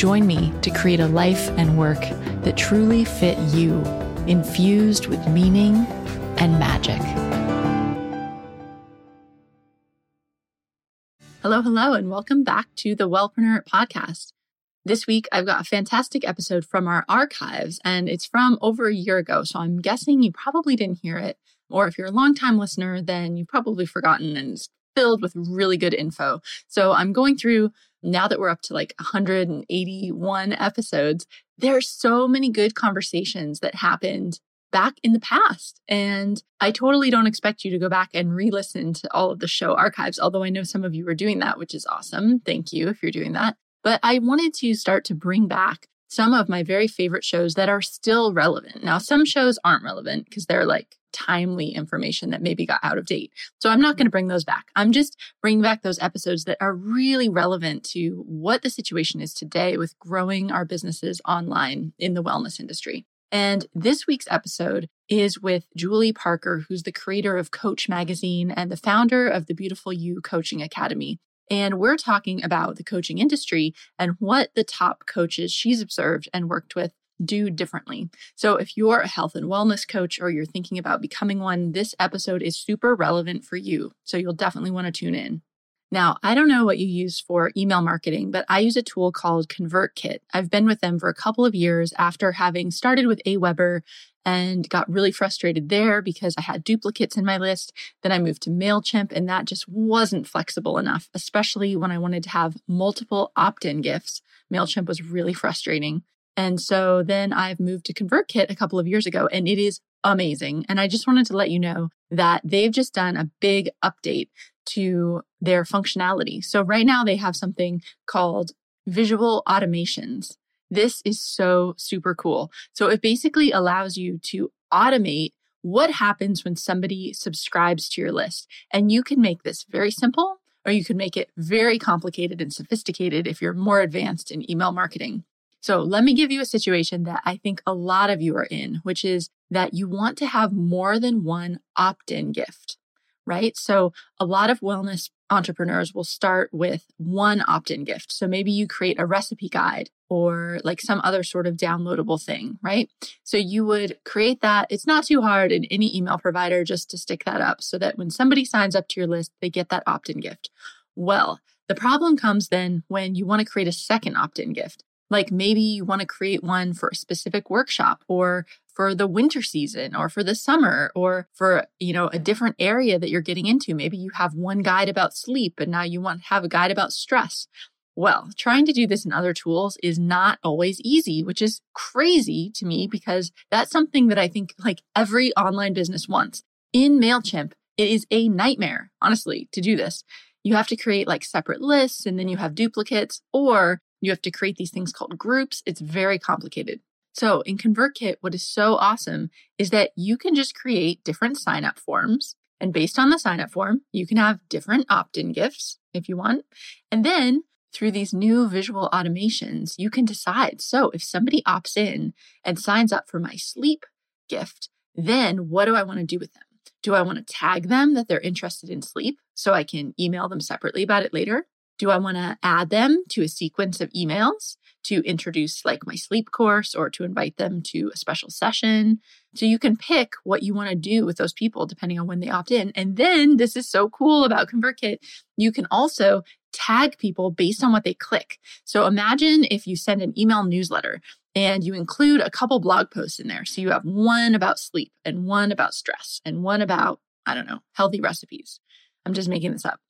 [0.00, 2.00] Join me to create a life and work
[2.40, 3.82] that truly fit you,
[4.26, 5.76] infused with meaning
[6.38, 7.02] and magic.
[11.42, 14.32] Hello, hello, and welcome back to the Wellpreneur podcast.
[14.86, 18.94] This week, I've got a fantastic episode from our archives, and it's from over a
[18.94, 19.44] year ago.
[19.44, 21.36] So I'm guessing you probably didn't hear it.
[21.68, 25.78] Or if you're a longtime listener, then you've probably forgotten and it's filled with really
[25.78, 26.40] good info.
[26.68, 27.70] So I'm going through
[28.02, 31.26] now that we're up to like 181 episodes,
[31.56, 34.40] There are so many good conversations that happened
[34.72, 35.80] back in the past.
[35.88, 39.40] And I totally don't expect you to go back and re listen to all of
[39.40, 42.40] the show archives, although I know some of you are doing that, which is awesome.
[42.40, 43.56] Thank you if you're doing that.
[43.82, 47.68] But I wanted to start to bring back some of my very favorite shows that
[47.68, 48.82] are still relevant.
[48.82, 53.06] Now, some shows aren't relevant because they're like timely information that maybe got out of
[53.06, 53.32] date.
[53.60, 54.66] So I'm not going to bring those back.
[54.74, 59.32] I'm just bringing back those episodes that are really relevant to what the situation is
[59.32, 63.06] today with growing our businesses online in the wellness industry.
[63.32, 68.70] And this week's episode is with Julie Parker, who's the creator of Coach Magazine and
[68.70, 71.20] the founder of the Beautiful You Coaching Academy.
[71.50, 76.48] And we're talking about the coaching industry and what the top coaches she's observed and
[76.48, 76.92] worked with
[77.22, 78.08] do differently.
[78.34, 81.94] So, if you're a health and wellness coach or you're thinking about becoming one, this
[81.98, 83.92] episode is super relevant for you.
[84.04, 85.42] So, you'll definitely want to tune in.
[85.92, 89.10] Now, I don't know what you use for email marketing, but I use a tool
[89.10, 90.18] called ConvertKit.
[90.32, 93.80] I've been with them for a couple of years after having started with Aweber
[94.24, 97.72] and got really frustrated there because I had duplicates in my list.
[98.02, 102.22] Then I moved to MailChimp and that just wasn't flexible enough, especially when I wanted
[102.24, 104.22] to have multiple opt in gifts.
[104.52, 106.02] MailChimp was really frustrating.
[106.36, 109.80] And so then I've moved to ConvertKit a couple of years ago and it is
[110.04, 110.64] amazing.
[110.68, 114.28] And I just wanted to let you know that they've just done a big update
[114.66, 116.44] to their functionality.
[116.44, 118.52] So right now they have something called
[118.86, 120.36] visual automations.
[120.70, 122.50] This is so super cool.
[122.72, 125.32] So it basically allows you to automate
[125.62, 128.46] what happens when somebody subscribes to your list.
[128.72, 132.52] And you can make this very simple or you can make it very complicated and
[132.52, 135.24] sophisticated if you're more advanced in email marketing.
[135.62, 138.48] So let me give you a situation that I think a lot of you are
[138.50, 142.78] in, which is that you want to have more than one opt in gift,
[143.26, 143.56] right?
[143.56, 148.12] So a lot of wellness entrepreneurs will start with one opt in gift.
[148.12, 152.58] So maybe you create a recipe guide or like some other sort of downloadable thing,
[152.62, 152.90] right?
[153.22, 154.66] So you would create that.
[154.70, 157.96] It's not too hard in any email provider just to stick that up so that
[157.96, 160.50] when somebody signs up to your list, they get that opt in gift.
[160.96, 164.84] Well, the problem comes then when you want to create a second opt in gift.
[165.10, 169.42] Like maybe you want to create one for a specific workshop or for the winter
[169.42, 173.46] season or for the summer or for, you know, a different area that you're getting
[173.46, 173.74] into.
[173.74, 176.70] Maybe you have one guide about sleep and now you want to have a guide
[176.70, 177.48] about stress.
[177.96, 182.50] Well, trying to do this in other tools is not always easy, which is crazy
[182.54, 186.42] to me because that's something that I think like every online business wants.
[186.72, 190.04] In MailChimp, it is a nightmare, honestly, to do this.
[190.44, 194.22] You have to create like separate lists and then you have duplicates, or you have
[194.22, 195.62] to create these things called groups.
[195.66, 196.80] It's very complicated.
[197.12, 201.64] So in ConvertKit, what is so awesome is that you can just create different sign
[201.64, 202.36] up forms.
[202.60, 206.08] And based on the sign up form, you can have different opt in gifts if
[206.08, 206.44] you want.
[206.90, 210.60] And then through these new visual automations, you can decide.
[210.60, 213.84] So if somebody opts in and signs up for my sleep
[214.28, 216.42] gift, then what do I want to do with them?
[216.82, 220.28] Do I want to tag them that they're interested in sleep so I can email
[220.28, 221.46] them separately about it later?
[221.80, 225.94] Do I want to add them to a sequence of emails to introduce like my
[225.94, 229.00] sleep course or to invite them to a special session?
[229.34, 232.20] So you can pick what you want to do with those people depending on when
[232.20, 232.70] they opt in.
[232.74, 234.98] And then this is so cool about ConvertKit.
[235.38, 236.22] You can also
[236.52, 238.36] tag people based on what they click.
[238.64, 241.00] So imagine if you send an email newsletter
[241.34, 243.46] and you include a couple blog posts in there.
[243.46, 247.46] So you have one about sleep and one about stress and one about, I don't
[247.46, 248.60] know, healthy recipes.
[249.06, 249.80] I'm just making this up.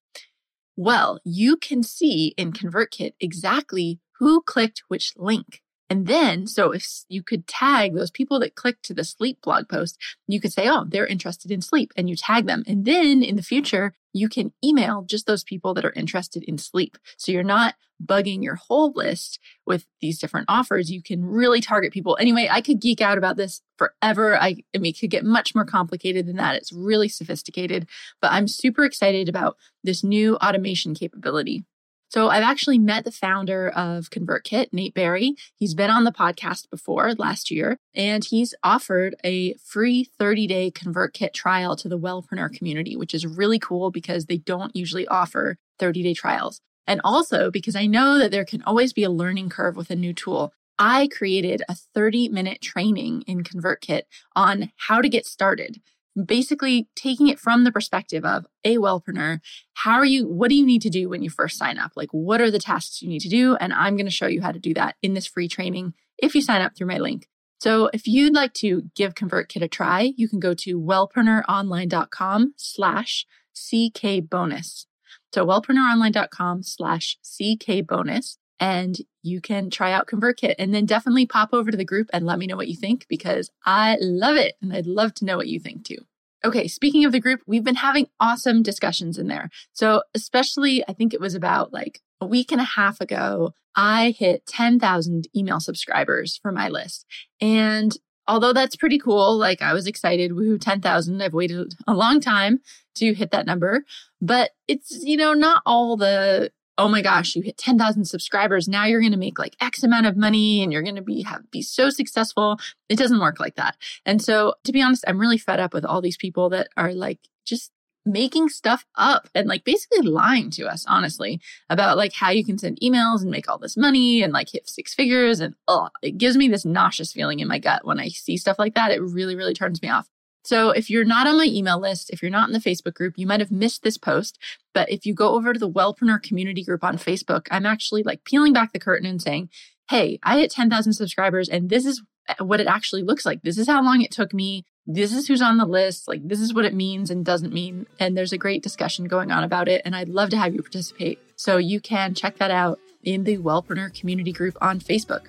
[0.82, 5.61] Well, you can see in ConvertKit exactly who clicked which link.
[5.91, 9.69] And then, so if you could tag those people that clicked to the sleep blog
[9.69, 9.99] post,
[10.29, 12.63] you could say, oh, they're interested in sleep and you tag them.
[12.69, 16.59] And then in the future, you can email just those people that are interested in
[16.59, 16.97] sleep.
[17.17, 20.91] So you're not bugging your whole list with these different offers.
[20.91, 22.17] You can really target people.
[22.21, 24.41] Anyway, I could geek out about this forever.
[24.41, 26.55] I, I mean, it could get much more complicated than that.
[26.55, 27.89] It's really sophisticated,
[28.23, 31.65] but I'm super excited about this new automation capability.
[32.11, 35.37] So I've actually met the founder of ConvertKit, Nate Barry.
[35.55, 40.71] He's been on the podcast before last year, and he's offered a free 30 day
[40.73, 45.57] ConvertKit trial to the Wellpreneur community, which is really cool because they don't usually offer
[45.79, 46.61] 30 day trials.
[46.85, 49.97] And also because I know that there can always be a learning curve with a
[49.97, 50.53] new tool.
[50.81, 54.03] I created a 30 minute training in ConvertKit
[54.35, 55.81] on how to get started
[56.27, 59.41] basically taking it from the perspective of a wellpreneur
[59.75, 61.93] how are you what do you need to do when you first sign up?
[61.97, 63.57] Like what are the tasks you need to do?
[63.57, 66.35] And i'm going to show you how to do that in this free training if
[66.35, 67.29] you sign up through my link.
[67.61, 73.27] So if you'd like to give convertkit a try you can go to wellpreneuronline.com slash
[73.55, 74.87] ck bonus.
[75.33, 81.49] So wellpreneuronline.com slash ck bonus and you can try out ConvertKit and then definitely pop
[81.53, 84.57] over to the group and let me know what you think because I love it
[84.61, 85.99] and I'd love to know what you think too.
[86.45, 89.51] Okay, speaking of the group, we've been having awesome discussions in there.
[89.73, 94.15] So, especially, I think it was about like a week and a half ago, I
[94.19, 97.06] hit 10,000 email subscribers for my list.
[97.41, 97.97] And
[98.27, 101.23] although that's pretty cool, like I was excited, woohoo, 10,000.
[101.23, 102.61] I've waited a long time
[102.97, 103.85] to hit that number,
[104.21, 108.67] but it's, you know, not all the oh my gosh, you hit 10,000 subscribers.
[108.67, 111.23] Now you're going to make like X amount of money and you're going to be
[111.23, 112.59] have, be so successful.
[112.88, 113.77] It doesn't work like that.
[114.06, 116.94] And so to be honest, I'm really fed up with all these people that are
[116.94, 117.71] like just
[118.06, 121.38] making stuff up and like basically lying to us honestly
[121.69, 124.67] about like how you can send emails and make all this money and like hit
[124.67, 128.09] six figures and oh it gives me this nauseous feeling in my gut when i
[128.09, 130.09] see stuff like that it really really turns me off
[130.43, 133.15] so if you're not on my email list, if you're not in the Facebook group,
[133.17, 134.39] you might have missed this post.
[134.73, 138.25] But if you go over to the Wellpreneur community group on Facebook, I'm actually like
[138.25, 139.51] peeling back the curtain and saying,
[139.89, 143.43] Hey, I hit 10,000 subscribers and this is eh, what it actually looks like.
[143.43, 144.65] This is how long it took me.
[144.87, 146.09] This is who's on the list.
[146.09, 147.87] Like, this is what it means and doesn't mean.
[147.99, 149.83] And there's a great discussion going on about it.
[149.85, 151.19] And I'd love to have you participate.
[151.37, 155.27] So you can check that out in the Wellpreneur community group on Facebook.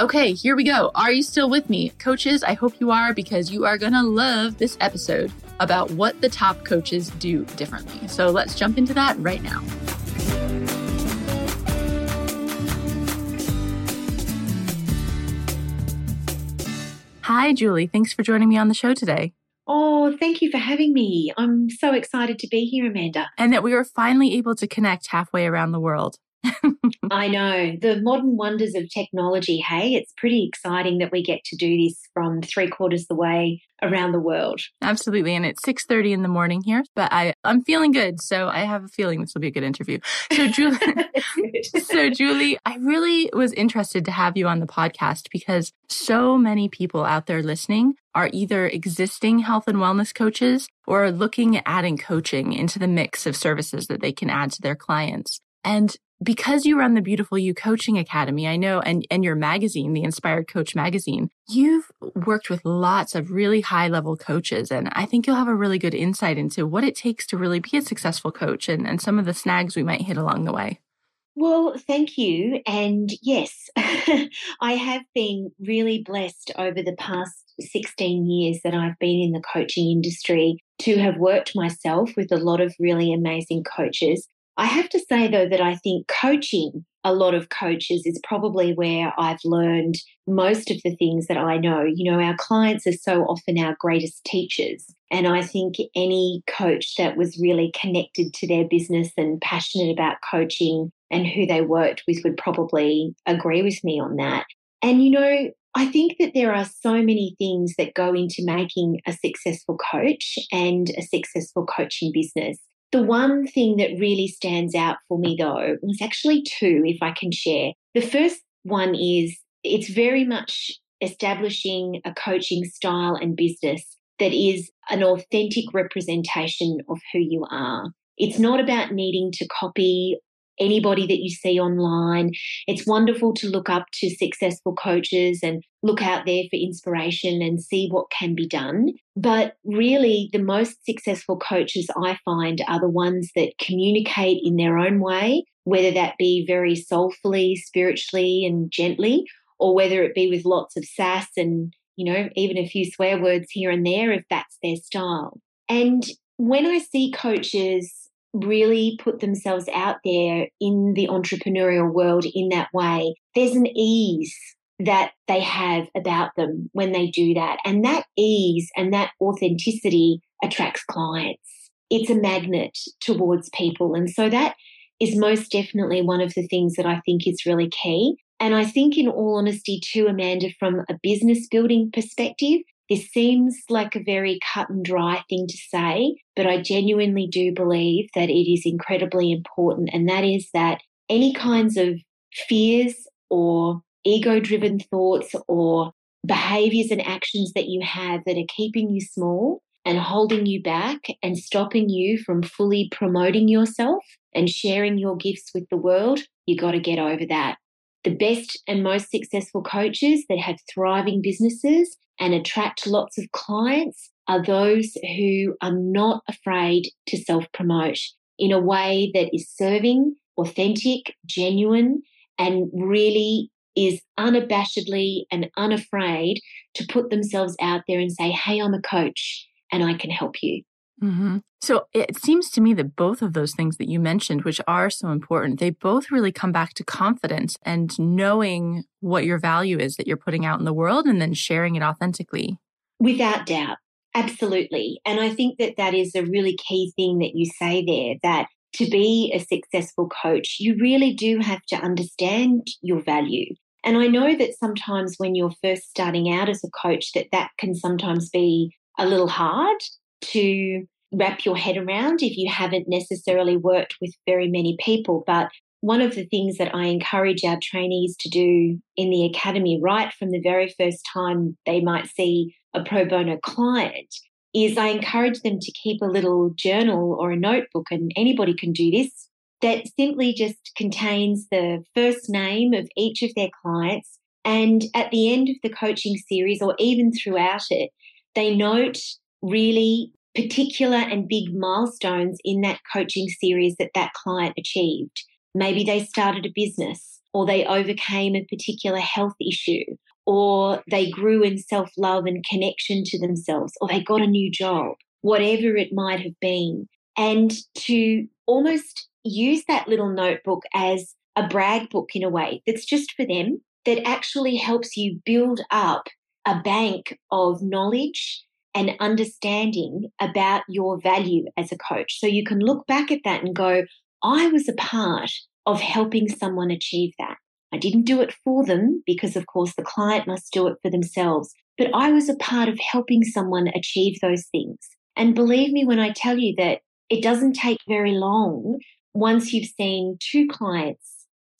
[0.00, 0.92] Okay, here we go.
[0.94, 1.88] Are you still with me?
[1.98, 6.20] Coaches, I hope you are because you are going to love this episode about what
[6.20, 8.06] the top coaches do differently.
[8.06, 9.60] So let's jump into that right now.
[17.22, 17.88] Hi, Julie.
[17.88, 19.32] Thanks for joining me on the show today.
[19.66, 21.32] Oh, thank you for having me.
[21.36, 23.30] I'm so excited to be here, Amanda.
[23.36, 26.18] And that we were finally able to connect halfway around the world.
[27.10, 29.58] I know the modern wonders of technology.
[29.58, 33.62] Hey, it's pretty exciting that we get to do this from three quarters the way
[33.82, 34.60] around the world.
[34.82, 38.48] Absolutely, and it's six thirty in the morning here, but I I'm feeling good, so
[38.48, 39.98] I have a feeling this will be a good interview.
[40.32, 40.78] So Julie,
[41.80, 46.68] so Julie, I really was interested to have you on the podcast because so many
[46.68, 51.62] people out there listening are either existing health and wellness coaches or are looking at
[51.66, 55.40] adding coaching into the mix of services that they can add to their clients.
[55.64, 59.92] And because you run the Beautiful You Coaching Academy, I know, and, and your magazine,
[59.92, 64.72] the Inspired Coach magazine, you've worked with lots of really high level coaches.
[64.72, 67.60] And I think you'll have a really good insight into what it takes to really
[67.60, 70.52] be a successful coach and, and some of the snags we might hit along the
[70.52, 70.80] way.
[71.36, 72.60] Well, thank you.
[72.66, 79.20] And yes, I have been really blessed over the past 16 years that I've been
[79.20, 84.28] in the coaching industry to have worked myself with a lot of really amazing coaches
[84.58, 88.74] I have to say, though, that I think coaching a lot of coaches is probably
[88.74, 89.94] where I've learned
[90.26, 91.84] most of the things that I know.
[91.84, 94.84] You know, our clients are so often our greatest teachers.
[95.12, 100.16] And I think any coach that was really connected to their business and passionate about
[100.28, 104.44] coaching and who they worked with would probably agree with me on that.
[104.82, 109.00] And, you know, I think that there are so many things that go into making
[109.06, 112.58] a successful coach and a successful coaching business.
[112.90, 117.12] The one thing that really stands out for me, though, is actually two, if I
[117.12, 117.72] can share.
[117.94, 123.84] The first one is it's very much establishing a coaching style and business
[124.18, 127.90] that is an authentic representation of who you are.
[128.16, 130.18] It's not about needing to copy
[130.60, 132.32] anybody that you see online.
[132.66, 137.62] It's wonderful to look up to successful coaches and look out there for inspiration and
[137.62, 138.88] see what can be done.
[139.16, 144.78] But really, the most successful coaches I find are the ones that communicate in their
[144.78, 149.24] own way, whether that be very soulfully, spiritually, and gently,
[149.58, 153.20] or whether it be with lots of sass and, you know, even a few swear
[153.20, 155.40] words here and there if that's their style.
[155.68, 156.04] And
[156.36, 162.68] when I see coaches really put themselves out there in the entrepreneurial world in that
[162.72, 164.34] way, there's an ease
[164.80, 167.58] that they have about them when they do that.
[167.64, 171.70] And that ease and that authenticity attracts clients.
[171.90, 173.94] It's a magnet towards people.
[173.94, 174.54] And so that
[175.00, 178.16] is most definitely one of the things that I think is really key.
[178.40, 183.56] And I think, in all honesty, too, Amanda, from a business building perspective, this seems
[183.68, 188.30] like a very cut and dry thing to say, but I genuinely do believe that
[188.30, 189.90] it is incredibly important.
[189.92, 192.00] And that is that any kinds of
[192.32, 192.94] fears
[193.30, 195.92] or ego driven thoughts or
[196.26, 201.06] behaviors and actions that you have that are keeping you small and holding you back
[201.22, 204.04] and stopping you from fully promoting yourself
[204.34, 207.56] and sharing your gifts with the world, you got to get over that.
[208.08, 214.10] The best and most successful coaches that have thriving businesses and attract lots of clients
[214.26, 217.98] are those who are not afraid to self promote
[218.38, 222.00] in a way that is serving, authentic, genuine,
[222.38, 226.40] and really is unabashedly and unafraid
[226.76, 230.42] to put themselves out there and say, Hey, I'm a coach and I can help
[230.42, 230.62] you.
[231.02, 231.38] Mm-hmm.
[231.60, 234.90] So it seems to me that both of those things that you mentioned, which are
[234.90, 239.96] so important, they both really come back to confidence and knowing what your value is
[239.96, 242.58] that you're putting out in the world and then sharing it authentically.
[243.00, 243.78] Without doubt.
[244.14, 245.00] Absolutely.
[245.04, 248.48] And I think that that is a really key thing that you say there that
[248.74, 253.54] to be a successful coach, you really do have to understand your value.
[253.84, 257.50] And I know that sometimes when you're first starting out as a coach that that
[257.58, 259.78] can sometimes be a little hard
[260.20, 265.24] to wrap your head around if you haven't necessarily worked with very many people.
[265.26, 265.48] But
[265.80, 270.12] one of the things that I encourage our trainees to do in the academy, right
[270.12, 274.14] from the very first time they might see a pro bono client,
[274.54, 278.72] is I encourage them to keep a little journal or a notebook, and anybody can
[278.72, 279.28] do this,
[279.62, 284.18] that simply just contains the first name of each of their clients.
[284.44, 287.90] And at the end of the coaching series, or even throughout it,
[288.34, 288.98] they note
[289.42, 295.24] really particular and big milestones in that coaching series that that client achieved.
[295.54, 299.84] Maybe they started a business or they overcame a particular health issue
[300.26, 304.50] or they grew in self love and connection to themselves or they got a new
[304.50, 306.86] job, whatever it might have been.
[307.16, 312.84] And to almost use that little notebook as a brag book in a way that's
[312.84, 316.08] just for them, that actually helps you build up
[316.46, 318.44] a bank of knowledge
[318.74, 322.18] and understanding about your value as a coach.
[322.18, 323.84] So you can look back at that and go,
[324.22, 325.30] I was a part
[325.66, 327.36] of helping someone achieve that.
[327.72, 330.90] I didn't do it for them because, of course, the client must do it for
[330.90, 334.78] themselves, but I was a part of helping someone achieve those things.
[335.16, 338.78] And believe me when I tell you that it doesn't take very long
[339.12, 341.17] once you've seen two clients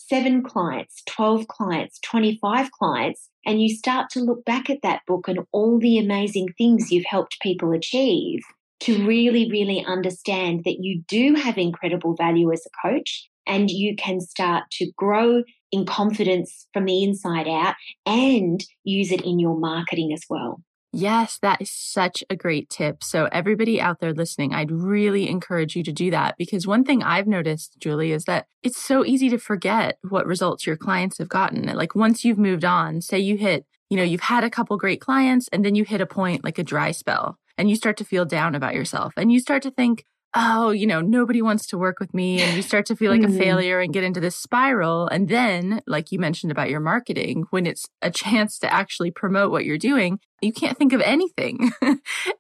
[0.09, 5.29] seven clients, 12 clients, 25 clients, and you start to look back at that book
[5.29, 8.41] and all the amazing things you've helped people achieve
[8.81, 13.97] to really, really understand that you do have incredible value as a coach and you
[13.97, 17.75] can start to grow in confidence from the inside out
[18.07, 20.63] and use it in your marketing as well.
[20.93, 23.05] Yes, that is such a great tip.
[23.05, 27.03] So, everybody out there listening, I'd really encourage you to do that because one thing
[27.03, 31.29] I've noticed, Julie, is that it's so easy to forget what results your clients have
[31.29, 31.67] gotten.
[31.77, 35.01] Like, once you've moved on, say you hit, you know, you've had a couple great
[35.01, 38.05] clients and then you hit a point like a dry spell and you start to
[38.05, 41.79] feel down about yourself and you start to think, oh, you know, nobody wants to
[41.79, 42.41] work with me.
[42.41, 43.37] And you start to feel like mm-hmm.
[43.37, 45.09] a failure and get into this spiral.
[45.09, 49.51] And then, like you mentioned about your marketing, when it's a chance to actually promote
[49.51, 51.73] what you're doing, you can't think of anything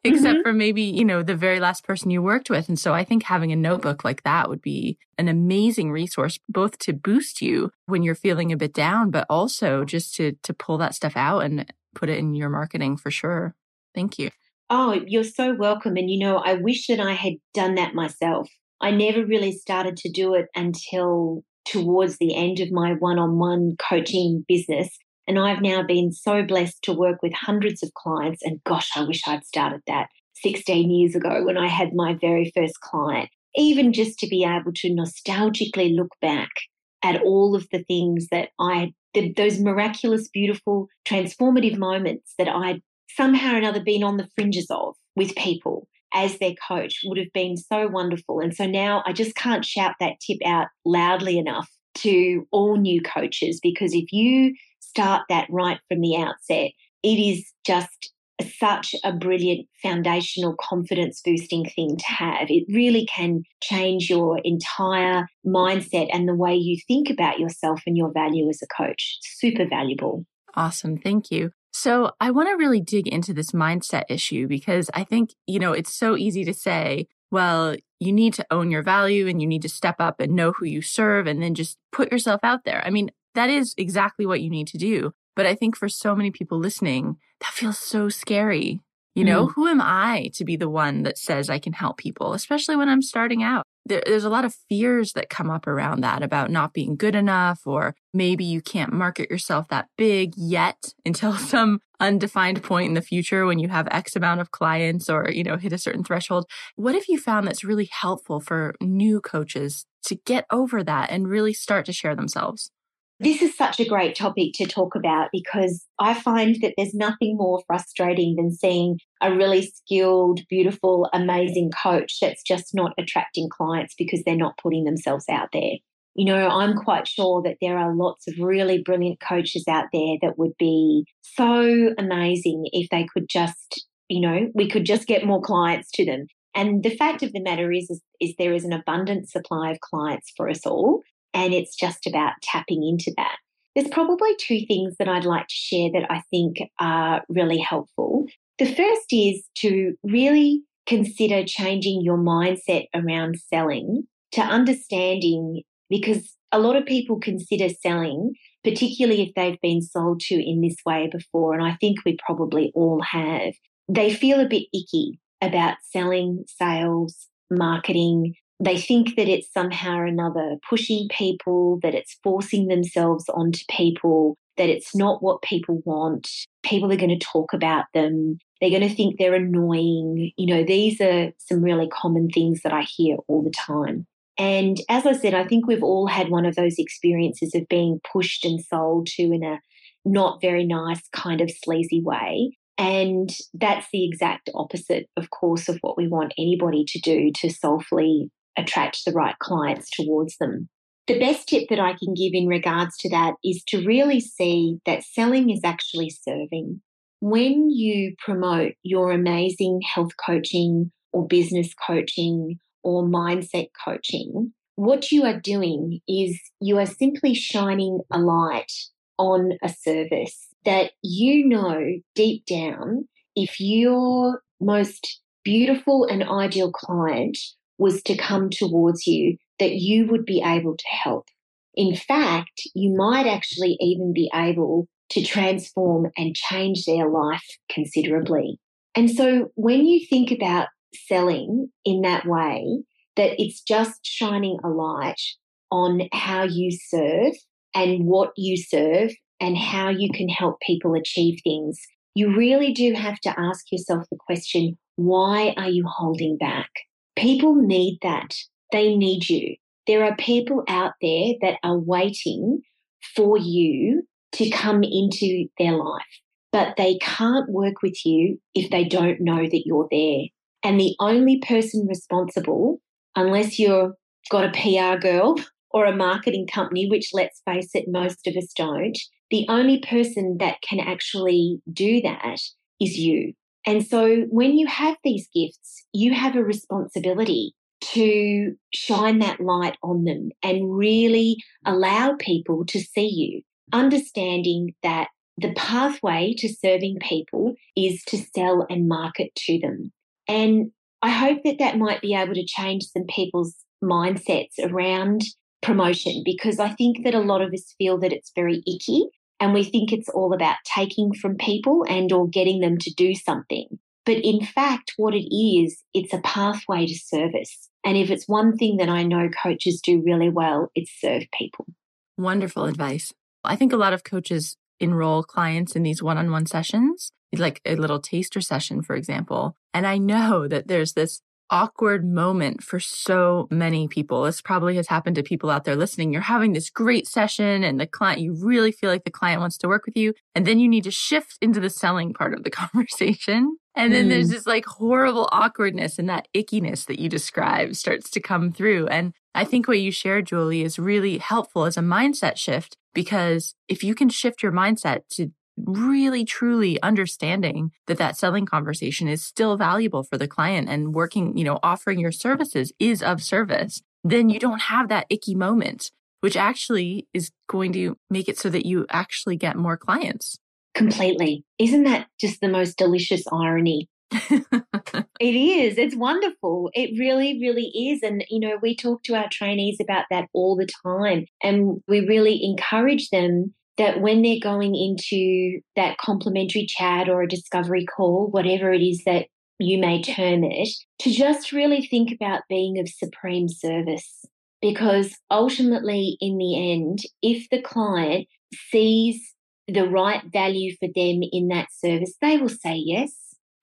[0.04, 0.42] except mm-hmm.
[0.42, 2.68] for maybe, you know, the very last person you worked with.
[2.68, 6.78] And so I think having a notebook like that would be an amazing resource, both
[6.80, 10.78] to boost you when you're feeling a bit down, but also just to, to pull
[10.78, 13.54] that stuff out and put it in your marketing for sure.
[13.94, 14.30] Thank you.
[14.70, 15.96] Oh, you're so welcome.
[15.96, 18.48] And you know, I wish that I had done that myself.
[18.80, 23.38] I never really started to do it until towards the end of my one on
[23.38, 24.88] one coaching business.
[25.26, 28.40] And I've now been so blessed to work with hundreds of clients.
[28.42, 32.52] And gosh, I wish I'd started that 16 years ago when I had my very
[32.54, 33.28] first client.
[33.56, 36.50] Even just to be able to nostalgically look back
[37.02, 42.80] at all of the things that I, the, those miraculous, beautiful, transformative moments that I
[43.16, 47.32] somehow or another been on the fringes of with people as their coach would have
[47.34, 48.40] been so wonderful.
[48.40, 53.02] And so now I just can't shout that tip out loudly enough to all new
[53.02, 56.70] coaches because if you start that right from the outset,
[57.02, 58.12] it is just
[58.58, 62.48] such a brilliant foundational confidence boosting thing to have.
[62.50, 67.96] It really can change your entire mindset and the way you think about yourself and
[67.96, 69.18] your value as a coach.
[69.22, 70.24] Super valuable.
[70.54, 70.98] Awesome.
[70.98, 71.50] Thank you.
[71.80, 75.72] So, I want to really dig into this mindset issue because I think, you know,
[75.72, 79.62] it's so easy to say, well, you need to own your value and you need
[79.62, 82.84] to step up and know who you serve and then just put yourself out there.
[82.84, 85.12] I mean, that is exactly what you need to do.
[85.36, 88.80] But I think for so many people listening, that feels so scary.
[89.14, 89.52] You know, mm.
[89.54, 92.88] who am I to be the one that says I can help people, especially when
[92.88, 93.62] I'm starting out?
[93.88, 97.14] There, there's a lot of fears that come up around that about not being good
[97.14, 102.94] enough, or maybe you can't market yourself that big yet until some undefined point in
[102.94, 106.04] the future when you have X amount of clients or, you know, hit a certain
[106.04, 106.46] threshold.
[106.76, 111.28] What have you found that's really helpful for new coaches to get over that and
[111.28, 112.70] really start to share themselves?
[113.20, 117.36] This is such a great topic to talk about because I find that there's nothing
[117.36, 123.94] more frustrating than seeing a really skilled, beautiful, amazing coach that's just not attracting clients
[123.98, 125.78] because they're not putting themselves out there.
[126.14, 130.16] You know, I'm quite sure that there are lots of really brilliant coaches out there
[130.22, 135.26] that would be so amazing if they could just, you know, we could just get
[135.26, 136.26] more clients to them.
[136.54, 139.80] And the fact of the matter is, is, is there is an abundant supply of
[139.80, 141.02] clients for us all.
[141.38, 143.36] And it's just about tapping into that.
[143.76, 148.26] There's probably two things that I'd like to share that I think are really helpful.
[148.58, 154.02] The first is to really consider changing your mindset around selling
[154.32, 158.32] to understanding because a lot of people consider selling,
[158.64, 162.72] particularly if they've been sold to in this way before, and I think we probably
[162.74, 163.54] all have,
[163.88, 170.06] they feel a bit icky about selling, sales, marketing, they think that it's somehow or
[170.06, 176.28] another pushing people, that it's forcing themselves onto people, that it's not what people want.
[176.64, 178.38] People are going to talk about them.
[178.60, 180.32] They're going to think they're annoying.
[180.36, 184.06] You know, these are some really common things that I hear all the time.
[184.36, 188.00] And as I said, I think we've all had one of those experiences of being
[188.12, 189.60] pushed and sold to in a
[190.04, 192.56] not very nice kind of sleazy way.
[192.76, 197.50] And that's the exact opposite, of course, of what we want anybody to do to
[197.50, 200.68] soulfully attract the right clients towards them.
[201.06, 204.78] The best tip that I can give in regards to that is to really see
[204.84, 206.82] that selling is actually serving.
[207.20, 215.24] When you promote your amazing health coaching or business coaching or mindset coaching, what you
[215.24, 218.70] are doing is you are simply shining a light
[219.18, 227.38] on a service that you know deep down if your most beautiful and ideal client
[227.78, 231.26] was to come towards you that you would be able to help.
[231.74, 238.58] In fact, you might actually even be able to transform and change their life considerably.
[238.94, 240.68] And so when you think about
[241.06, 242.82] selling in that way,
[243.16, 245.20] that it's just shining a light
[245.70, 247.34] on how you serve
[247.74, 251.78] and what you serve and how you can help people achieve things,
[252.14, 256.70] you really do have to ask yourself the question why are you holding back?
[257.18, 258.34] People need that.
[258.72, 259.56] They need you.
[259.86, 262.62] There are people out there that are waiting
[263.16, 264.02] for you
[264.32, 266.02] to come into their life,
[266.52, 270.26] but they can't work with you if they don't know that you're there.
[270.62, 272.80] And the only person responsible,
[273.16, 273.92] unless you've
[274.30, 275.36] got a PR girl
[275.70, 278.98] or a marketing company, which let's face it, most of us don't,
[279.30, 282.38] the only person that can actually do that
[282.80, 283.34] is you.
[283.68, 287.52] And so when you have these gifts, you have a responsibility
[287.92, 295.08] to shine that light on them and really allow people to see you, understanding that
[295.36, 299.92] the pathway to serving people is to sell and market to them.
[300.26, 300.70] And
[301.02, 303.54] I hope that that might be able to change some people's
[303.84, 305.24] mindsets around
[305.60, 309.54] promotion because I think that a lot of us feel that it's very icky and
[309.54, 313.78] we think it's all about taking from people and or getting them to do something.
[314.04, 317.68] But in fact, what it is, it's a pathway to service.
[317.84, 321.66] And if it's one thing that I know coaches do really well, it's serve people.
[322.16, 323.12] Wonderful advice.
[323.44, 327.60] I think a lot of coaches enroll clients in these one on one sessions, like
[327.64, 329.56] a little taster session, for example.
[329.74, 334.24] And I know that there's this awkward moment for so many people.
[334.24, 336.12] This probably has happened to people out there listening.
[336.12, 339.58] You're having this great session and the client, you really feel like the client wants
[339.58, 340.14] to work with you.
[340.34, 343.56] And then you need to shift into the selling part of the conversation.
[343.74, 344.10] And then mm.
[344.10, 348.88] there's this like horrible awkwardness and that ickiness that you describe starts to come through.
[348.88, 353.54] And I think what you shared, Julie, is really helpful as a mindset shift because
[353.68, 355.30] if you can shift your mindset to
[355.66, 361.36] really truly understanding that that selling conversation is still valuable for the client and working,
[361.36, 365.90] you know, offering your services is of service, then you don't have that icky moment,
[366.20, 370.38] which actually is going to make it so that you actually get more clients.
[370.74, 371.44] Completely.
[371.58, 373.88] Isn't that just the most delicious irony?
[374.10, 375.76] it is.
[375.76, 376.70] It's wonderful.
[376.72, 378.02] It really, really is.
[378.02, 381.26] And, you know, we talk to our trainees about that all the time.
[381.42, 387.28] And we really encourage them that when they're going into that complimentary chat or a
[387.28, 389.26] discovery call, whatever it is that
[389.58, 390.68] you may term it,
[391.00, 394.24] to just really think about being of supreme service.
[394.60, 398.26] Because ultimately, in the end, if the client
[398.70, 399.34] sees
[399.68, 403.12] the right value for them in that service, they will say yes.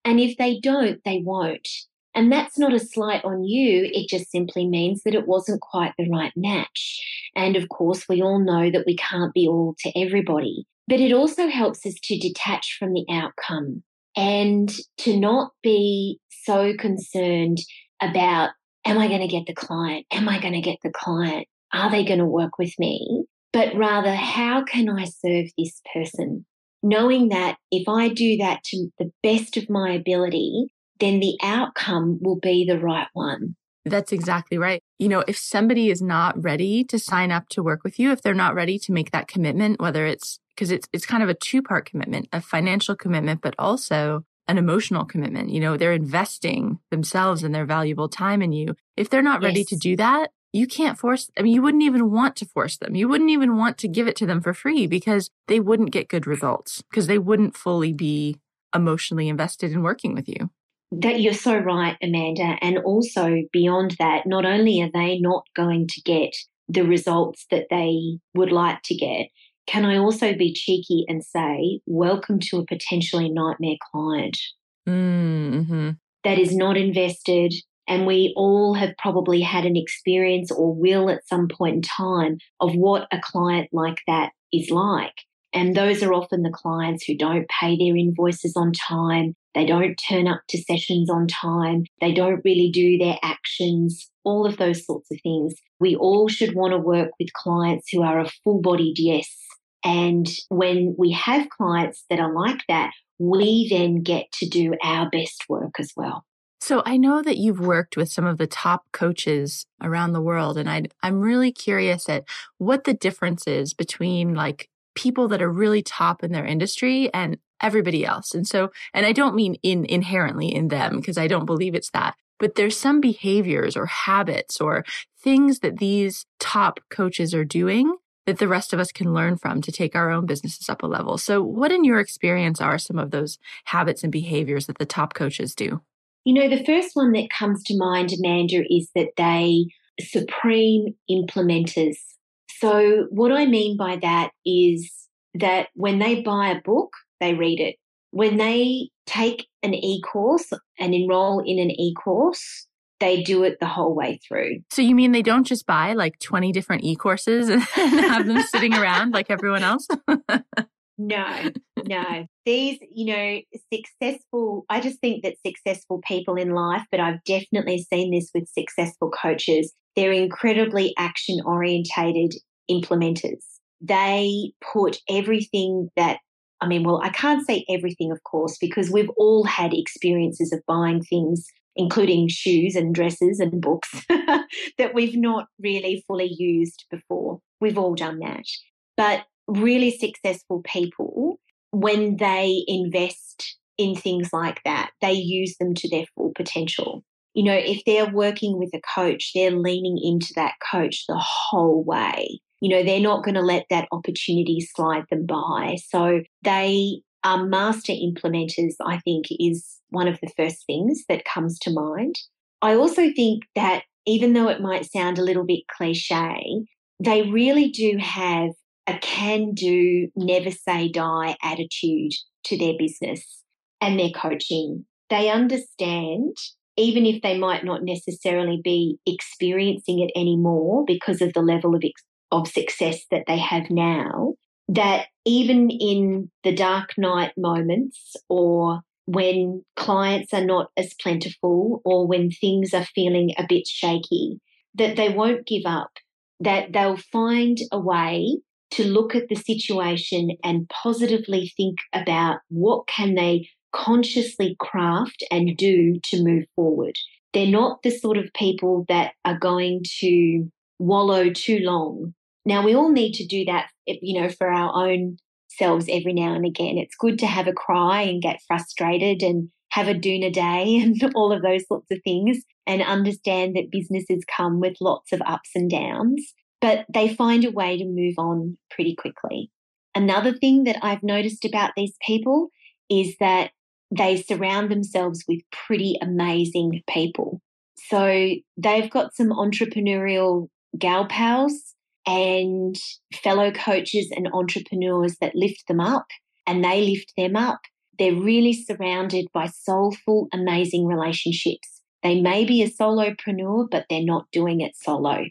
[0.06, 1.67] And if they don't, they won't.
[2.15, 3.89] And that's not a slight on you.
[3.91, 7.01] It just simply means that it wasn't quite the right match.
[7.36, 10.65] And of course, we all know that we can't be all to everybody.
[10.88, 13.84] But it also helps us to detach from the outcome
[14.15, 17.58] and to not be so concerned
[18.01, 18.51] about,
[18.86, 20.06] am I going to get the client?
[20.12, 21.47] Am I going to get the client?
[21.73, 23.25] Are they going to work with me?
[23.51, 26.45] But rather, how can I serve this person?
[26.84, 30.67] Knowing that if I do that to the best of my ability,
[30.99, 33.55] then the outcome will be the right one.
[33.86, 34.81] That's exactly right.
[34.97, 38.21] You know, if somebody is not ready to sign up to work with you, if
[38.21, 41.36] they're not ready to make that commitment, whether it's because it's it's kind of a
[41.36, 45.49] two-part commitment, a financial commitment, but also an emotional commitment.
[45.49, 48.75] You know, they're investing themselves and their valuable time in you.
[48.97, 49.49] If they're not yes.
[49.49, 52.77] ready to do that, you can't force I mean, you wouldn't even want to force
[52.77, 52.95] them.
[52.95, 56.10] You wouldn't even want to give it to them for free because they wouldn't get
[56.10, 58.39] good results because they wouldn't fully be
[58.73, 60.49] emotionally invested in working with you.
[60.99, 62.58] That you're so right, Amanda.
[62.62, 66.36] And also beyond that, not only are they not going to get
[66.67, 69.27] the results that they would like to get,
[69.67, 74.38] can I also be cheeky and say, welcome to a potentially nightmare client
[74.88, 75.91] mm-hmm.
[76.23, 77.53] that is not invested?
[77.88, 82.38] And we all have probably had an experience or will at some point in time
[82.60, 85.13] of what a client like that is like.
[85.56, 89.36] And those are often the clients who don't pay their invoices on time.
[89.54, 91.86] They don't turn up to sessions on time.
[92.02, 95.56] They don't really do their actions, all of those sorts of things.
[95.80, 99.34] We all should want to work with clients who are a full bodied yes.
[99.86, 105.10] And when we have clients that are like that, we then get to do our
[105.10, 106.26] best work as well.
[106.60, 110.58] So I know that you've worked with some of the top coaches around the world,
[110.58, 112.26] and I, I'm really curious at
[112.58, 117.38] what the difference is between like people that are really top in their industry and
[117.62, 118.34] everybody else.
[118.34, 121.91] And so, and I don't mean in inherently in them because I don't believe it's
[121.91, 124.84] that, but there's some behaviors or habits or
[125.21, 129.62] things that these top coaches are doing that the rest of us can learn from
[129.62, 131.17] to take our own businesses up a level.
[131.17, 135.13] So, what in your experience are some of those habits and behaviors that the top
[135.13, 135.81] coaches do?
[136.23, 139.65] You know, the first one that comes to mind, Amanda, is that they
[139.99, 141.97] supreme implementers
[142.49, 144.91] so, what I mean by that is
[145.36, 147.75] that when they buy a book, they read it.
[148.12, 152.67] When they take an e course and enroll in an e course,
[152.99, 154.60] they do it the whole way through.
[154.71, 158.41] So, you mean they don't just buy like 20 different e courses and have them
[158.43, 159.88] sitting around like everyone else?
[160.97, 161.51] no,
[161.89, 162.26] no.
[162.45, 163.41] These, you know,
[163.74, 168.48] successful, I just think that successful people in life, but I've definitely seen this with
[168.50, 172.34] successful coaches, they're incredibly action orientated
[172.69, 173.43] implementers.
[173.82, 176.19] They put everything that
[176.62, 180.62] I mean, well, I can't say everything, of course, because we've all had experiences of
[180.65, 181.45] buying things,
[181.76, 187.39] including shoes and dresses and books, that we've not really fully used before.
[187.60, 188.45] We've all done that.
[188.95, 191.35] But really successful people,
[191.80, 197.04] when they invest in things like that, they use them to their full potential
[197.36, 201.84] you know, if they're working with a coach, they're leaning into that coach the whole
[201.84, 202.40] way.
[202.62, 205.76] You know, they're not going to let that opportunity slide them by.
[205.90, 211.60] So they are master implementers, I think, is one of the first things that comes
[211.60, 212.16] to mind.
[212.62, 216.66] I also think that even though it might sound a little bit cliche,
[217.04, 218.52] they really do have
[218.88, 222.12] a can do, never say die attitude
[222.45, 223.41] to their business
[223.82, 224.86] and their coaching.
[225.10, 226.36] They understand
[226.78, 231.82] even if they might not necessarily be experiencing it anymore because of the level of,
[231.84, 234.34] ex- of success that they have now,
[234.67, 242.08] that even in the dark night moments or when clients are not as plentiful or
[242.08, 244.39] when things are feeling a bit shaky,
[244.74, 245.91] that they won't give up,
[246.39, 248.38] that they'll find a way
[248.76, 255.58] to look at the situation and positively think about what can they consciously craft and
[255.58, 256.96] do to move forward.
[257.34, 262.14] They're not the sort of people that are going to wallow too long.
[262.46, 265.18] Now we all need to do that, you know, for our own
[265.50, 266.78] selves every now and again.
[266.78, 270.96] It's good to have a cry and get frustrated and have a doona day and
[271.16, 275.50] all of those sorts of things and understand that businesses come with lots of ups
[275.56, 276.34] and downs,
[276.65, 279.51] but they find a way to move on pretty quickly.
[279.93, 282.49] Another thing that I've noticed about these people
[282.89, 283.51] is that
[283.95, 287.39] they surround themselves with pretty amazing people.
[287.75, 291.75] So they've got some entrepreneurial gal pals
[292.08, 292.75] and
[293.13, 296.08] fellow coaches and entrepreneurs that lift them up
[296.47, 297.60] and they lift them up.
[297.99, 301.84] They're really surrounded by soulful, amazing relationships.
[302.01, 305.25] They may be a solopreneur, but they're not doing it solo.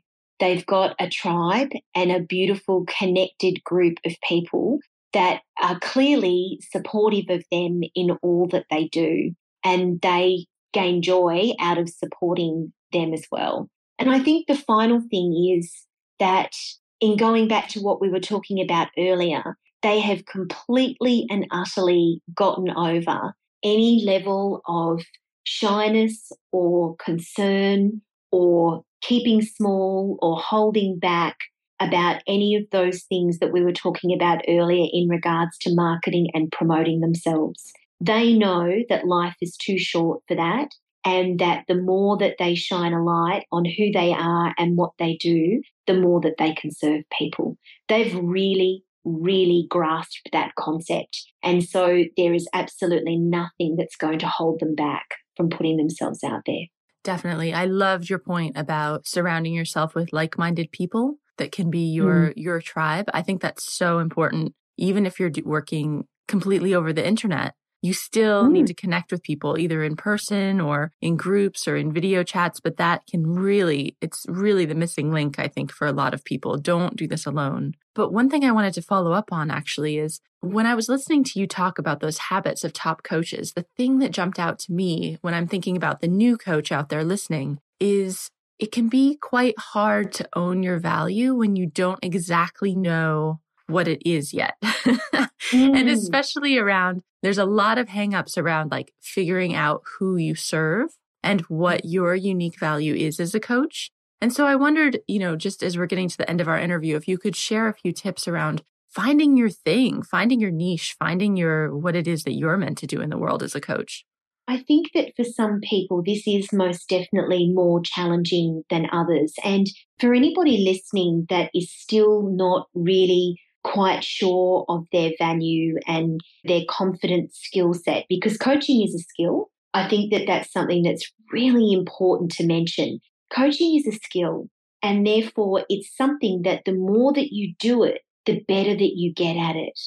[0.44, 4.78] They've got a tribe and a beautiful, connected group of people
[5.14, 9.30] that are clearly supportive of them in all that they do.
[9.64, 13.70] And they gain joy out of supporting them as well.
[13.98, 15.72] And I think the final thing is
[16.20, 16.52] that
[17.00, 22.20] in going back to what we were talking about earlier, they have completely and utterly
[22.34, 25.00] gotten over any level of
[25.44, 31.36] shyness or concern or keeping small or holding back
[31.80, 36.28] about any of those things that we were talking about earlier in regards to marketing
[36.32, 37.72] and promoting themselves.
[38.00, 40.68] They know that life is too short for that
[41.04, 44.92] and that the more that they shine a light on who they are and what
[44.98, 47.58] they do, the more that they can serve people.
[47.88, 51.26] They've really, really grasped that concept.
[51.42, 56.24] And so there is absolutely nothing that's going to hold them back from putting themselves
[56.24, 56.66] out there.
[57.04, 57.52] Definitely.
[57.52, 62.32] I loved your point about surrounding yourself with like-minded people that can be your mm.
[62.36, 63.06] your tribe.
[63.12, 68.44] I think that's so important even if you're working completely over the internet you still
[68.44, 68.52] mm.
[68.52, 72.58] need to connect with people either in person or in groups or in video chats
[72.58, 76.24] but that can really it's really the missing link i think for a lot of
[76.24, 79.98] people don't do this alone but one thing i wanted to follow up on actually
[79.98, 83.66] is when i was listening to you talk about those habits of top coaches the
[83.76, 87.04] thing that jumped out to me when i'm thinking about the new coach out there
[87.04, 92.74] listening is it can be quite hard to own your value when you don't exactly
[92.74, 94.54] know what it is yet.
[94.62, 95.28] mm.
[95.52, 100.90] And especially around, there's a lot of hangups around like figuring out who you serve
[101.22, 101.88] and what mm-hmm.
[101.88, 103.90] your unique value is as a coach.
[104.20, 106.58] And so I wondered, you know, just as we're getting to the end of our
[106.58, 110.96] interview, if you could share a few tips around finding your thing, finding your niche,
[110.98, 113.60] finding your what it is that you're meant to do in the world as a
[113.60, 114.04] coach.
[114.46, 119.32] I think that for some people, this is most definitely more challenging than others.
[119.42, 119.66] And
[119.98, 126.62] for anybody listening that is still not really quite sure of their value and their
[126.68, 129.50] confidence skill set because coaching is a skill.
[129.72, 133.00] I think that that's something that's really important to mention.
[133.34, 134.48] Coaching is a skill,
[134.82, 139.12] and therefore it's something that the more that you do it, the better that you
[139.12, 139.78] get at it.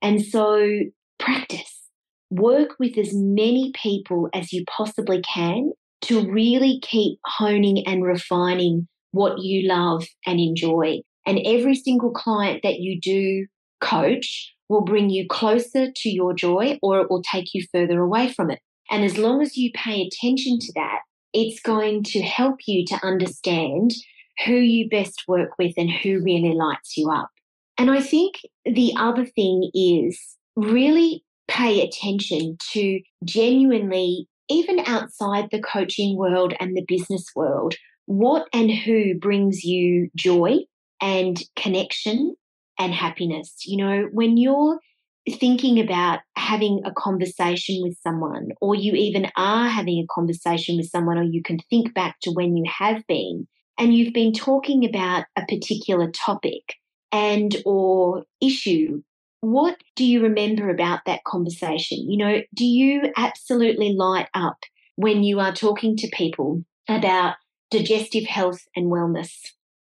[0.00, 0.64] And so
[1.18, 1.80] practice.
[2.30, 8.88] Work with as many people as you possibly can to really keep honing and refining
[9.12, 11.00] what you love and enjoy.
[11.26, 13.46] And every single client that you do
[13.80, 18.32] coach will bring you closer to your joy or it will take you further away
[18.32, 18.60] from it.
[18.90, 21.00] And as long as you pay attention to that,
[21.32, 23.92] it's going to help you to understand
[24.46, 27.30] who you best work with and who really lights you up.
[27.78, 30.18] And I think the other thing is
[30.56, 37.74] really pay attention to genuinely, even outside the coaching world and the business world,
[38.06, 40.58] what and who brings you joy
[41.02, 42.34] and connection
[42.78, 43.54] and happiness.
[43.66, 44.78] You know, when you're
[45.28, 50.88] thinking about having a conversation with someone, or you even are having a conversation with
[50.88, 53.46] someone, or you can think back to when you have been,
[53.78, 56.62] and you've been talking about a particular topic
[57.12, 59.02] and or issue
[59.42, 64.56] what do you remember about that conversation you know do you absolutely light up
[64.96, 67.34] when you are talking to people about
[67.70, 69.32] digestive health and wellness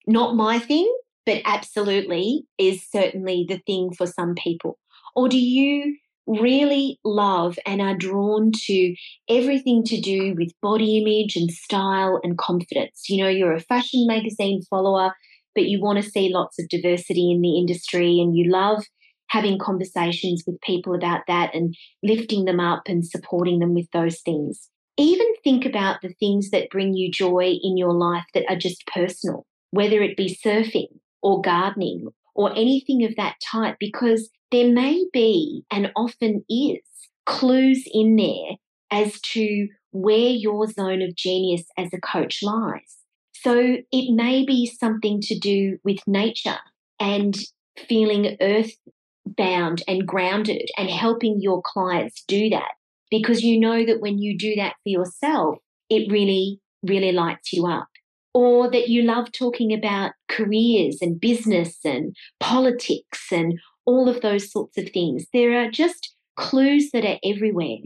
[0.07, 0.91] not my thing
[1.25, 4.77] but absolutely is certainly the thing for some people?
[5.15, 8.95] Or do you really love and are drawn to
[9.29, 13.09] everything to do with body image and style and confidence?
[13.09, 15.13] You know, you're a fashion magazine follower,
[15.55, 18.83] but you want to see lots of diversity in the industry and you love
[19.27, 24.19] having conversations with people about that and lifting them up and supporting them with those
[24.21, 24.69] things.
[24.97, 28.85] Even think about the things that bring you joy in your life that are just
[28.87, 35.05] personal, whether it be surfing or gardening or anything of that type because there may
[35.13, 36.79] be and often is
[37.25, 38.57] clues in there
[38.91, 42.97] as to where your zone of genius as a coach lies.
[43.33, 46.59] So it may be something to do with nature
[46.99, 47.35] and
[47.87, 48.73] feeling earth
[49.25, 52.71] bound and grounded and helping your clients do that
[53.09, 55.57] because you know that when you do that for yourself,
[55.89, 57.87] it really, really lights you up.
[58.33, 64.51] Or that you love talking about careers and business and politics and all of those
[64.51, 65.25] sorts of things.
[65.33, 67.77] There are just clues that are everywhere,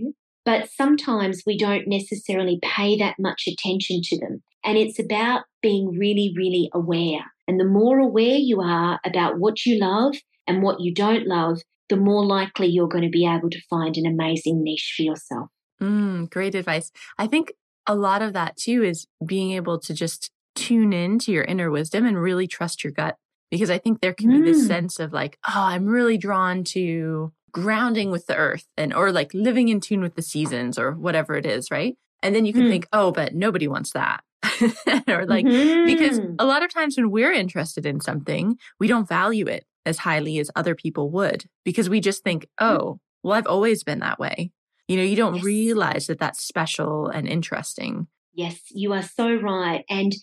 [0.45, 4.43] but sometimes we don't necessarily pay that much attention to them.
[4.63, 7.21] And it's about being really, really aware.
[7.47, 10.15] And the more aware you are about what you love
[10.47, 13.97] and what you don't love, the more likely you're going to be able to find
[13.97, 15.49] an amazing niche for yourself.
[15.81, 16.91] Mm, great advice.
[17.17, 17.53] I think
[17.87, 21.69] a lot of that too is being able to just tune in to your inner
[21.69, 23.17] wisdom and really trust your gut.
[23.51, 24.43] Because I think there can mm.
[24.43, 24.67] be this mm.
[24.67, 29.33] sense of like, oh, I'm really drawn to grounding with the earth and or like
[29.33, 31.95] living in tune with the seasons or whatever it is, right?
[32.21, 32.69] And then you can mm.
[32.69, 34.23] think, oh, but nobody wants that.
[35.07, 35.85] or like, mm-hmm.
[35.85, 39.99] because a lot of times when we're interested in something, we don't value it as
[39.99, 42.47] highly as other people would because we just think, mm.
[42.59, 44.51] oh, well, I've always been that way.
[44.87, 45.43] You know, you don't yes.
[45.43, 48.07] realize that that's special and interesting.
[48.33, 49.83] Yes, you are so right.
[49.89, 50.13] And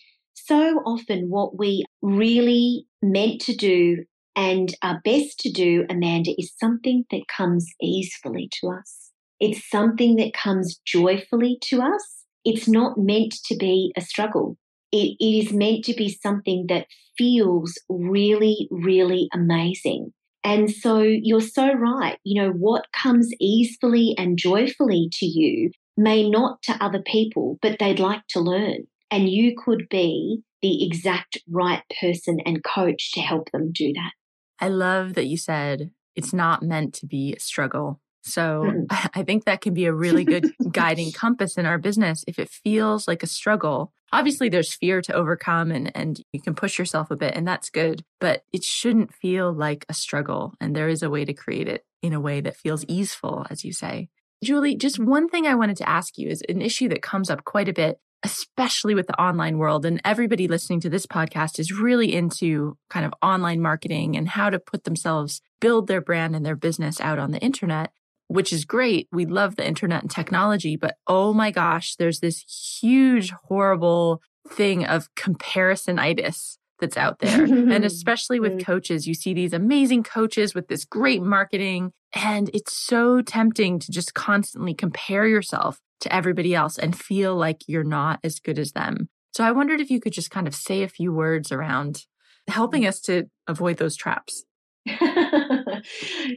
[0.45, 6.53] so often, what we really meant to do and are best to do, Amanda, is
[6.59, 9.11] something that comes easily to us.
[9.41, 12.25] It's something that comes joyfully to us.
[12.45, 14.57] It's not meant to be a struggle.
[14.91, 20.13] It, it is meant to be something that feels really, really amazing.
[20.45, 22.19] And so you're so right.
[22.25, 27.79] You know, what comes easily and joyfully to you may not to other people, but
[27.79, 28.87] they'd like to learn.
[29.13, 34.13] And you could be the exact right person and coach to help them do that.
[34.59, 38.01] I love that you said it's not meant to be a struggle.
[38.23, 39.09] So mm-hmm.
[39.21, 42.25] I think that can be a really good guiding compass in our business.
[42.27, 46.55] If it feels like a struggle, obviously there's fear to overcome and, and you can
[46.55, 50.55] push yourself a bit and that's good, but it shouldn't feel like a struggle.
[50.59, 53.63] And there is a way to create it in a way that feels easeful, as
[53.63, 54.09] you say.
[54.43, 57.45] Julie, just one thing I wanted to ask you is an issue that comes up
[57.45, 59.85] quite a bit, especially with the online world.
[59.85, 64.51] And everybody listening to this podcast is really into kind of online marketing and how
[64.51, 67.91] to put themselves, build their brand and their business out on the internet
[68.33, 69.09] which is great.
[69.13, 72.45] We love the internet and technology, but oh my gosh, there's this
[72.81, 77.45] huge, horrible thing of comparisonitis that's out there.
[77.45, 78.65] and especially with mm.
[78.65, 81.93] coaches, you see these amazing coaches with this great marketing.
[82.15, 87.63] And it's so tempting to just constantly compare yourself to everybody else and feel like
[87.67, 89.09] you're not as good as them.
[89.33, 92.05] So I wondered if you could just kind of say a few words around
[92.49, 94.45] helping us to avoid those traps.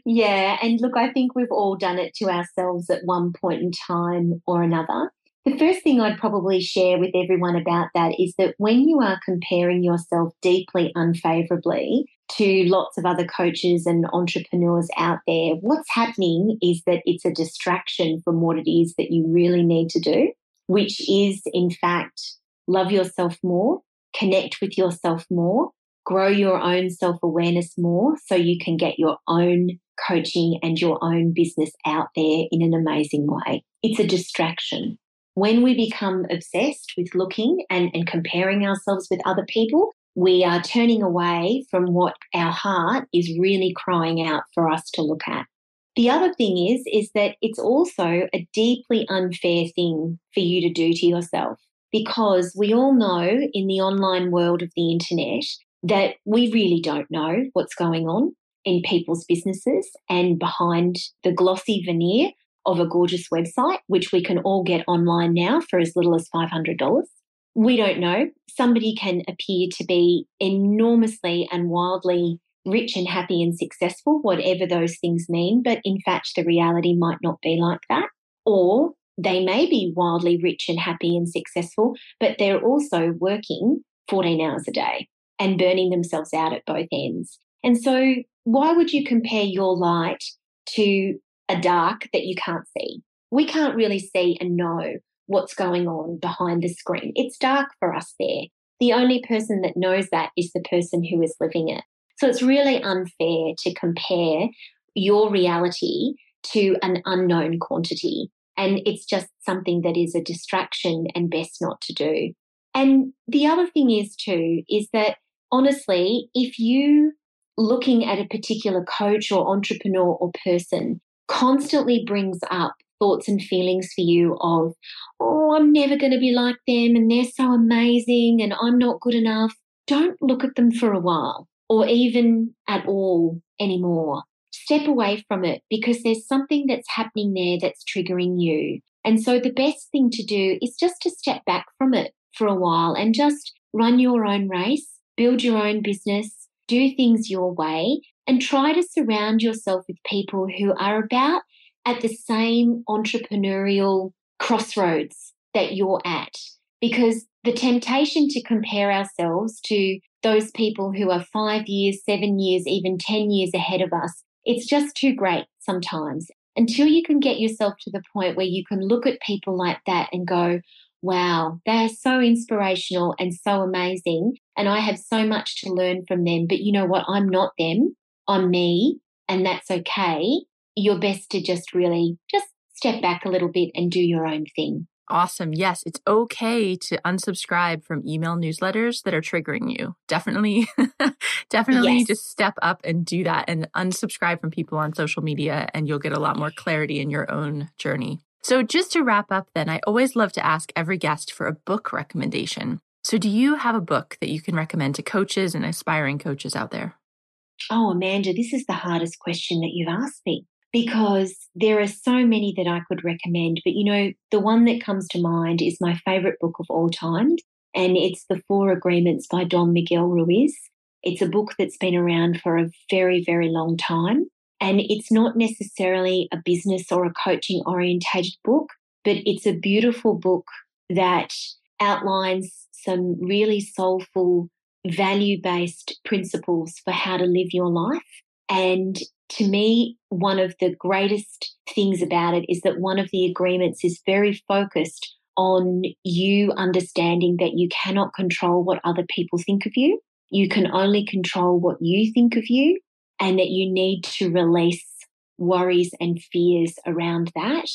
[0.06, 3.72] yeah, and look, I think we've all done it to ourselves at one point in
[3.72, 5.12] time or another.
[5.46, 9.20] The first thing I'd probably share with everyone about that is that when you are
[9.24, 16.58] comparing yourself deeply unfavorably to lots of other coaches and entrepreneurs out there, what's happening
[16.62, 20.32] is that it's a distraction from what it is that you really need to do,
[20.68, 22.22] which is, in fact,
[22.68, 23.82] love yourself more,
[24.18, 25.70] connect with yourself more,
[26.06, 29.70] grow your own self awareness more so you can get your own
[30.08, 33.64] coaching and your own business out there in an amazing way.
[33.82, 34.98] It's a distraction.
[35.36, 40.62] When we become obsessed with looking and, and comparing ourselves with other people, we are
[40.62, 45.46] turning away from what our heart is really crying out for us to look at.
[45.96, 50.74] The other thing is, is that it's also a deeply unfair thing for you to
[50.74, 51.60] do to yourself
[51.92, 55.44] because we all know in the online world of the internet
[55.84, 61.84] that we really don't know what's going on in people's businesses and behind the glossy
[61.86, 62.32] veneer
[62.66, 66.28] of a gorgeous website, which we can all get online now for as little as
[66.34, 67.04] $500.
[67.56, 68.28] We don't know.
[68.50, 74.98] Somebody can appear to be enormously and wildly rich and happy and successful, whatever those
[74.98, 78.10] things mean, but in fact, the reality might not be like that.
[78.46, 84.42] Or they may be wildly rich and happy and successful, but they're also working 14
[84.42, 85.08] hours a day
[85.40, 87.40] and burning themselves out at both ends.
[87.64, 90.24] And so, why would you compare your light
[90.70, 91.18] to
[91.50, 93.02] a dark that you can't see?
[93.32, 94.98] We can't really see and know
[95.28, 97.12] what's going on behind the screen.
[97.16, 98.44] It's dark for us there.
[98.80, 101.84] The only person that knows that is the person who is living it.
[102.18, 104.48] So it's really unfair to compare
[104.94, 106.14] your reality
[106.52, 108.30] to an unknown quantity.
[108.58, 112.34] And it's just something that is a distraction and best not to do.
[112.74, 115.18] And the other thing is, too, is that
[115.52, 117.14] honestly, if you
[117.58, 123.92] looking at a particular coach or entrepreneur or person constantly brings up thoughts and feelings
[123.94, 124.74] for you of,
[125.20, 129.00] oh, I'm never going to be like them and they're so amazing and I'm not
[129.02, 129.54] good enough,
[129.88, 134.24] don't look at them for a while or even at all anymore.
[134.52, 138.80] Step away from it because there's something that's happening there that's triggering you.
[139.04, 142.48] And so the best thing to do is just to step back from it for
[142.48, 147.54] a while and just run your own race, build your own business, do things your
[147.54, 151.44] way, and try to surround yourself with people who are about
[151.86, 156.36] at the same entrepreneurial crossroads that you're at.
[156.82, 162.68] Because the temptation to compare ourselves to those people who are five years, seven years,
[162.68, 166.28] even 10 years ahead of us, it's just too great sometimes.
[166.56, 169.80] Until you can get yourself to the point where you can look at people like
[169.86, 170.62] that and go,
[171.02, 174.34] wow, they're so inspirational and so amazing.
[174.58, 176.48] And I have so much to learn from them.
[176.48, 177.06] But you know what?
[177.08, 177.96] I'm not them.
[178.28, 179.00] I'm me.
[179.28, 180.42] And that's okay.
[180.76, 184.46] You're best to just really just step back a little bit and do your own
[184.56, 184.88] thing.
[185.08, 185.54] Awesome.
[185.54, 189.96] Yes, it's okay to unsubscribe from email newsletters that are triggering you.
[190.08, 190.68] Definitely,
[191.50, 192.08] definitely yes.
[192.08, 196.00] just step up and do that and unsubscribe from people on social media, and you'll
[196.00, 198.22] get a lot more clarity in your own journey.
[198.42, 201.54] So, just to wrap up, then, I always love to ask every guest for a
[201.54, 202.80] book recommendation.
[203.04, 206.56] So, do you have a book that you can recommend to coaches and aspiring coaches
[206.56, 206.96] out there?
[207.70, 210.46] Oh, Amanda, this is the hardest question that you've asked me
[210.76, 213.62] because there are so many that I could recommend.
[213.64, 216.90] But you know, the one that comes to mind is my favorite book of all
[216.90, 217.38] time,
[217.74, 220.54] and it's The Four Agreements by Don Miguel Ruiz.
[221.02, 224.26] It's a book that's been around for a very, very long time.
[224.60, 228.68] And it's not necessarily a business or a coaching orientated book,
[229.06, 230.46] but it's a beautiful book
[230.90, 231.34] that
[231.80, 234.50] outlines some really soulful,
[234.86, 238.02] value based principles for how to live your life.
[238.50, 239.00] And
[239.30, 243.84] to me, one of the greatest things about it is that one of the agreements
[243.84, 249.74] is very focused on you understanding that you cannot control what other people think of
[249.76, 250.00] you.
[250.30, 252.80] You can only control what you think of you,
[253.20, 254.86] and that you need to release
[255.38, 257.68] worries and fears around that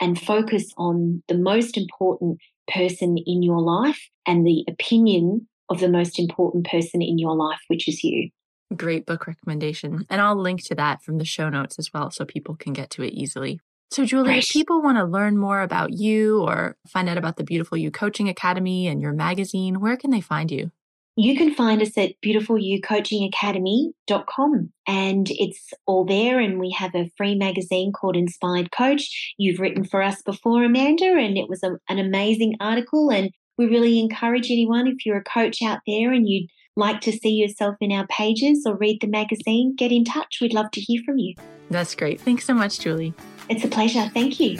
[0.00, 2.38] and focus on the most important
[2.72, 7.58] person in your life and the opinion of the most important person in your life,
[7.68, 8.30] which is you.
[8.76, 10.06] Great book recommendation.
[10.10, 12.90] And I'll link to that from the show notes as well so people can get
[12.90, 13.60] to it easily.
[13.90, 17.44] So, Julie, if people want to learn more about you or find out about the
[17.44, 20.70] Beautiful You Coaching Academy and your magazine, where can they find you?
[21.16, 26.38] You can find us at beautifulyoucoachingacademy.com and it's all there.
[26.38, 29.34] And we have a free magazine called Inspired Coach.
[29.36, 33.10] You've written for us before, Amanda, and it was a, an amazing article.
[33.10, 36.48] And we really encourage anyone, if you're a coach out there and you'd
[36.78, 40.38] like to see yourself in our pages or read the magazine, get in touch.
[40.40, 41.34] We'd love to hear from you.
[41.70, 42.20] That's great.
[42.20, 43.12] Thanks so much, Julie.
[43.48, 44.10] It's a pleasure.
[44.14, 44.58] Thank you.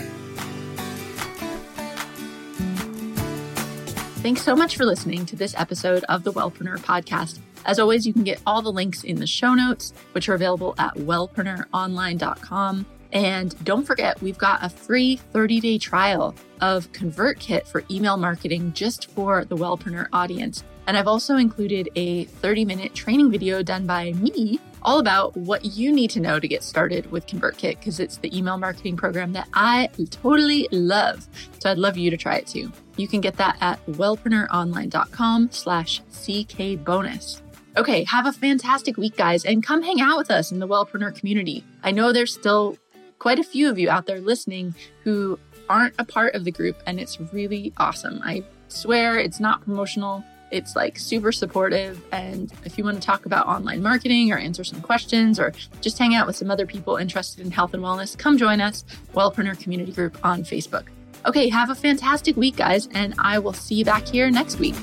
[4.20, 7.38] Thanks so much for listening to this episode of the Wellpreneur podcast.
[7.64, 10.74] As always, you can get all the links in the show notes, which are available
[10.78, 12.86] at wellpreneuronline.com.
[13.12, 18.72] And don't forget, we've got a free 30 day trial of ConvertKit for email marketing
[18.74, 20.64] just for the Wellpreneur audience.
[20.88, 25.62] And I've also included a 30 minute training video done by me all about what
[25.64, 29.34] you need to know to get started with ConvertKit because it's the email marketing program
[29.34, 31.28] that I totally love.
[31.58, 32.72] So I'd love you to try it too.
[32.96, 37.42] You can get that at wellpreneuronline.com slash CK bonus.
[37.76, 41.14] Okay, have a fantastic week, guys, and come hang out with us in the Wellpreneur
[41.14, 41.64] community.
[41.82, 42.78] I know there's still
[43.18, 44.74] quite a few of you out there listening
[45.04, 48.20] who aren't a part of the group, and it's really awesome.
[48.24, 50.24] I swear it's not promotional.
[50.50, 52.02] It's like super supportive.
[52.12, 55.98] And if you want to talk about online marketing or answer some questions or just
[55.98, 58.84] hang out with some other people interested in health and wellness, come join us,
[59.14, 60.84] Wellpreneur Community Group on Facebook.
[61.26, 64.76] Okay, have a fantastic week, guys, and I will see you back here next week.